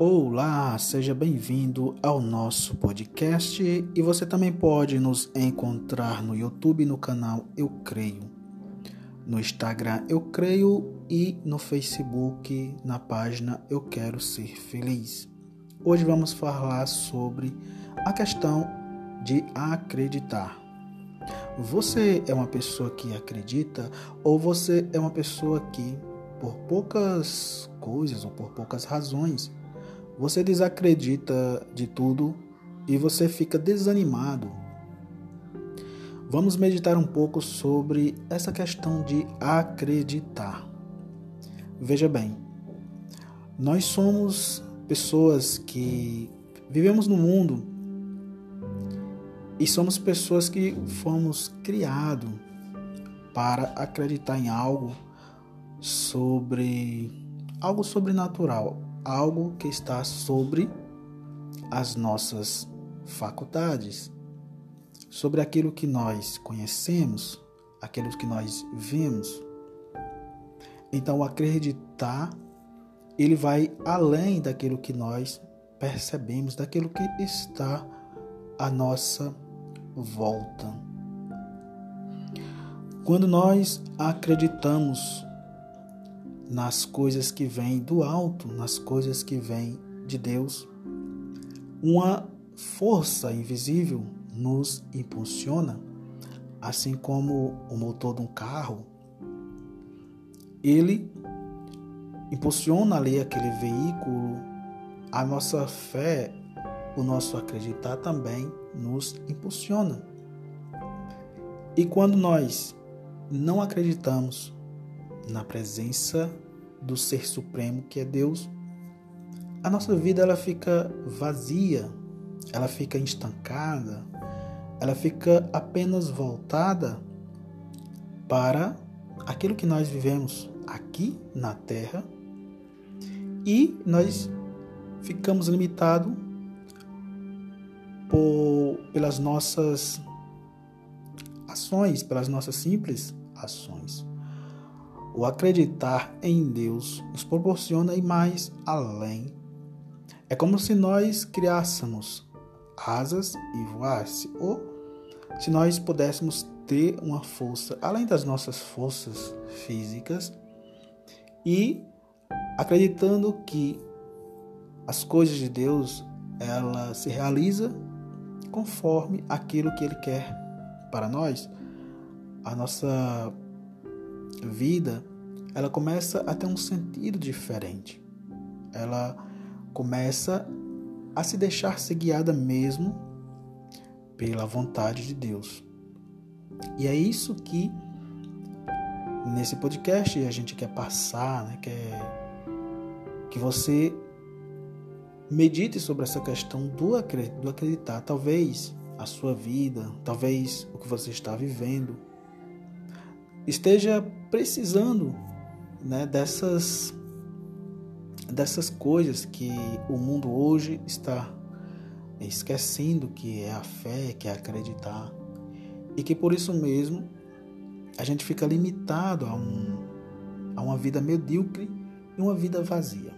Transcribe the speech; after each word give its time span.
Olá, 0.00 0.78
seja 0.78 1.12
bem-vindo 1.12 1.96
ao 2.00 2.20
nosso 2.20 2.76
podcast 2.76 3.60
e 3.92 4.00
você 4.00 4.24
também 4.24 4.52
pode 4.52 4.96
nos 5.00 5.28
encontrar 5.34 6.22
no 6.22 6.36
YouTube 6.36 6.84
no 6.84 6.96
canal 6.96 7.46
Eu 7.56 7.68
Creio, 7.84 8.30
no 9.26 9.40
Instagram 9.40 10.04
Eu 10.08 10.20
Creio 10.20 11.02
e 11.10 11.36
no 11.44 11.58
Facebook 11.58 12.76
na 12.84 13.00
página 13.00 13.60
Eu 13.68 13.80
Quero 13.80 14.20
Ser 14.20 14.54
Feliz. 14.56 15.28
Hoje 15.84 16.04
vamos 16.04 16.32
falar 16.32 16.86
sobre 16.86 17.52
a 17.96 18.12
questão 18.12 18.70
de 19.24 19.44
acreditar. 19.52 20.56
Você 21.58 22.22
é 22.28 22.32
uma 22.32 22.46
pessoa 22.46 22.90
que 22.90 23.16
acredita 23.16 23.90
ou 24.22 24.38
você 24.38 24.88
é 24.92 25.00
uma 25.00 25.10
pessoa 25.10 25.58
que, 25.72 25.98
por 26.38 26.54
poucas 26.68 27.68
coisas 27.80 28.24
ou 28.24 28.30
por 28.30 28.50
poucas 28.52 28.84
razões, 28.84 29.50
você 30.18 30.42
desacredita 30.42 31.64
de 31.72 31.86
tudo 31.86 32.34
e 32.88 32.96
você 32.96 33.28
fica 33.28 33.56
desanimado? 33.56 34.50
Vamos 36.28 36.56
meditar 36.56 36.96
um 36.96 37.04
pouco 37.04 37.40
sobre 37.40 38.16
essa 38.28 38.50
questão 38.50 39.02
de 39.04 39.26
acreditar. 39.40 40.68
Veja 41.80 42.08
bem, 42.08 42.36
nós 43.58 43.84
somos 43.84 44.62
pessoas 44.88 45.56
que 45.56 46.28
vivemos 46.68 47.06
no 47.06 47.16
mundo 47.16 47.64
e 49.58 49.66
somos 49.66 49.98
pessoas 49.98 50.48
que 50.48 50.76
fomos 51.02 51.54
criados 51.62 52.30
para 53.32 53.64
acreditar 53.76 54.38
em 54.38 54.48
algo 54.48 54.94
sobre 55.80 57.10
algo 57.60 57.82
sobrenatural, 57.82 58.87
algo 59.08 59.56
que 59.58 59.68
está 59.68 60.04
sobre 60.04 60.68
as 61.70 61.96
nossas 61.96 62.68
faculdades, 63.06 64.12
sobre 65.08 65.40
aquilo 65.40 65.72
que 65.72 65.86
nós 65.86 66.36
conhecemos, 66.38 67.42
aquilo 67.80 68.10
que 68.18 68.26
nós 68.26 68.64
vemos. 68.74 69.42
Então, 70.92 71.22
acreditar 71.22 72.30
ele 73.18 73.34
vai 73.34 73.72
além 73.84 74.40
daquilo 74.40 74.78
que 74.78 74.92
nós 74.92 75.40
percebemos, 75.78 76.54
daquilo 76.54 76.88
que 76.88 77.02
está 77.22 77.84
à 78.58 78.70
nossa 78.70 79.34
volta. 79.96 80.72
Quando 83.04 83.26
nós 83.26 83.82
acreditamos 83.98 85.26
nas 86.48 86.84
coisas 86.84 87.30
que 87.30 87.44
vêm 87.44 87.78
do 87.78 88.02
alto, 88.02 88.48
nas 88.48 88.78
coisas 88.78 89.22
que 89.22 89.36
vêm 89.36 89.78
de 90.06 90.16
Deus, 90.16 90.68
uma 91.82 92.26
força 92.56 93.32
invisível 93.32 94.02
nos 94.34 94.82
impulsiona, 94.94 95.78
assim 96.60 96.94
como 96.94 97.54
o 97.70 97.76
motor 97.76 98.14
de 98.14 98.22
um 98.22 98.26
carro, 98.26 98.86
ele 100.62 101.10
impulsiona 102.32 102.96
ali 102.96 103.20
aquele 103.20 103.50
veículo, 103.50 104.36
a 105.12 105.24
nossa 105.24 105.66
fé 105.66 106.32
o 106.98 107.02
nosso 107.04 107.36
acreditar 107.36 107.96
também 107.98 108.50
nos 108.74 109.14
impulsiona. 109.28 110.02
E 111.76 111.84
quando 111.84 112.16
nós 112.16 112.74
não 113.30 113.62
acreditamos 113.62 114.52
na 115.28 115.44
presença 115.44 116.30
do 116.80 116.96
Ser 116.96 117.26
Supremo 117.26 117.82
que 117.82 118.00
é 118.00 118.04
Deus, 118.04 118.48
a 119.62 119.70
nossa 119.70 119.94
vida 119.96 120.22
ela 120.22 120.36
fica 120.36 120.90
vazia, 121.06 121.90
ela 122.52 122.68
fica 122.68 122.96
estancada, 122.96 124.04
ela 124.80 124.94
fica 124.94 125.48
apenas 125.52 126.08
voltada 126.08 127.00
para 128.28 128.76
aquilo 129.26 129.54
que 129.54 129.66
nós 129.66 129.88
vivemos 129.88 130.48
aqui 130.66 131.18
na 131.34 131.54
Terra 131.54 132.04
e 133.44 133.80
nós 133.84 134.30
ficamos 135.02 135.48
limitados 135.48 136.12
por, 138.08 138.78
pelas 138.92 139.18
nossas 139.18 140.00
ações, 141.48 142.02
pelas 142.02 142.28
nossas 142.28 142.54
simples 142.54 143.14
ações. 143.34 144.07
O 145.18 145.24
acreditar 145.24 146.14
em 146.22 146.48
Deus 146.48 147.02
nos 147.10 147.24
proporciona 147.24 147.92
ir 147.96 148.04
mais 148.04 148.52
além. 148.64 149.34
É 150.28 150.36
como 150.36 150.60
se 150.60 150.76
nós 150.76 151.24
criássemos 151.24 152.24
asas 152.86 153.34
e 153.34 153.64
voasse, 153.64 154.32
ou 154.38 154.62
se 155.40 155.50
nós 155.50 155.76
pudéssemos 155.76 156.46
ter 156.68 157.00
uma 157.02 157.24
força 157.24 157.76
além 157.82 158.06
das 158.06 158.22
nossas 158.22 158.60
forças 158.60 159.34
físicas 159.66 160.32
e 161.44 161.82
acreditando 162.56 163.32
que 163.44 163.76
as 164.86 165.02
coisas 165.02 165.34
de 165.34 165.48
Deus 165.48 166.06
ela 166.38 166.94
se 166.94 167.08
realiza 167.08 167.74
conforme 168.52 169.24
aquilo 169.28 169.74
que 169.74 169.82
Ele 169.82 169.96
quer 169.96 170.32
para 170.92 171.08
nós. 171.08 171.50
A 172.44 172.54
nossa 172.54 173.32
vida 174.46 175.04
ela 175.54 175.68
começa 175.68 176.20
a 176.20 176.34
ter 176.34 176.46
um 176.46 176.56
sentido 176.56 177.18
diferente. 177.18 178.02
Ela 178.72 179.16
começa 179.72 180.46
a 181.16 181.24
se 181.24 181.36
deixar 181.36 181.78
ser 181.78 181.94
guiada 181.94 182.32
mesmo 182.32 182.94
pela 184.16 184.44
vontade 184.44 185.06
de 185.06 185.14
Deus. 185.14 185.64
E 186.78 186.86
é 186.86 186.94
isso 186.94 187.34
que 187.34 187.70
nesse 189.34 189.56
podcast 189.56 190.18
a 190.24 190.30
gente 190.30 190.54
quer 190.54 190.68
passar, 190.68 191.44
né? 191.44 191.58
quer 191.60 192.18
que 193.30 193.38
você 193.38 193.92
Medite 195.30 195.78
sobre 195.78 196.04
essa 196.04 196.20
questão 196.20 196.66
do 196.68 196.96
acreditar. 196.96 198.00
Talvez 198.00 198.74
a 198.96 199.04
sua 199.04 199.34
vida, 199.34 199.92
talvez 200.02 200.66
o 200.72 200.78
que 200.78 200.88
você 200.88 201.10
está 201.10 201.36
vivendo, 201.36 201.98
esteja 203.48 204.02
precisando 204.30 205.14
né, 205.82 206.06
dessas, 206.06 206.94
dessas 208.30 208.68
coisas 208.68 209.24
que 209.24 209.50
o 209.88 209.96
mundo 209.96 210.30
hoje 210.30 210.78
está 210.86 211.34
esquecendo, 212.20 213.08
que 213.08 213.42
é 213.42 213.52
a 213.52 213.62
fé, 213.62 214.12
que 214.12 214.28
é 214.28 214.32
acreditar. 214.32 215.10
E 215.96 216.02
que 216.02 216.14
por 216.14 216.34
isso 216.34 216.52
mesmo 216.52 217.08
a 217.96 218.04
gente 218.04 218.22
fica 218.22 218.46
limitado 218.46 219.24
a, 219.24 219.34
um, 219.34 219.78
a 220.54 220.62
uma 220.62 220.76
vida 220.76 221.00
medíocre 221.00 221.70
e 222.16 222.20
uma 222.20 222.34
vida 222.34 222.62
vazia. 222.62 223.16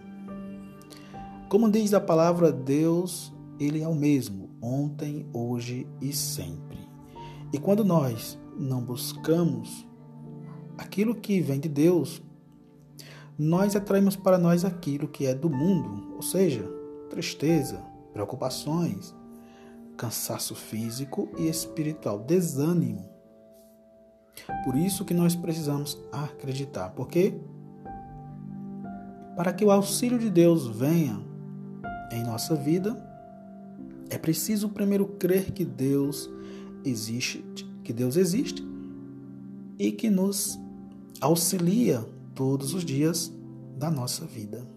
Como 1.49 1.69
diz 1.69 1.93
a 1.93 1.99
palavra, 1.99 2.53
Deus, 2.53 3.33
ele 3.59 3.81
é 3.81 3.87
o 3.87 3.93
mesmo, 3.93 4.49
ontem, 4.61 5.27
hoje 5.33 5.85
e 5.99 6.13
sempre. 6.13 6.79
E 7.51 7.59
quando 7.59 7.83
nós 7.83 8.39
não 8.57 8.81
buscamos 8.81 9.85
aquilo 10.81 11.13
que 11.15 11.39
vem 11.39 11.59
de 11.59 11.69
Deus, 11.69 12.21
nós 13.37 13.75
atraímos 13.75 14.15
para 14.15 14.37
nós 14.37 14.65
aquilo 14.65 15.07
que 15.07 15.25
é 15.25 15.33
do 15.33 15.49
mundo, 15.49 16.15
ou 16.15 16.21
seja, 16.21 16.63
tristeza, 17.09 17.81
preocupações, 18.11 19.15
cansaço 19.95 20.55
físico 20.55 21.29
e 21.37 21.47
espiritual, 21.47 22.19
desânimo. 22.19 23.09
Por 24.63 24.75
isso 24.75 25.05
que 25.05 25.13
nós 25.13 25.35
precisamos 25.35 25.97
acreditar, 26.11 26.89
porque 26.89 27.35
para 29.35 29.53
que 29.53 29.63
o 29.63 29.71
auxílio 29.71 30.17
de 30.17 30.29
Deus 30.29 30.67
venha 30.67 31.21
em 32.11 32.23
nossa 32.23 32.55
vida, 32.55 32.97
é 34.09 34.17
preciso 34.17 34.69
primeiro 34.69 35.05
crer 35.05 35.51
que 35.51 35.63
Deus 35.63 36.29
existe, 36.83 37.65
que 37.83 37.93
Deus 37.93 38.17
existe 38.17 38.63
e 39.79 39.91
que 39.91 40.09
nos 40.09 40.59
auxilia 41.21 42.03
todos 42.33 42.73
os 42.73 42.83
dias 42.83 43.31
da 43.77 43.91
nossa 43.91 44.25
vida. 44.25 44.67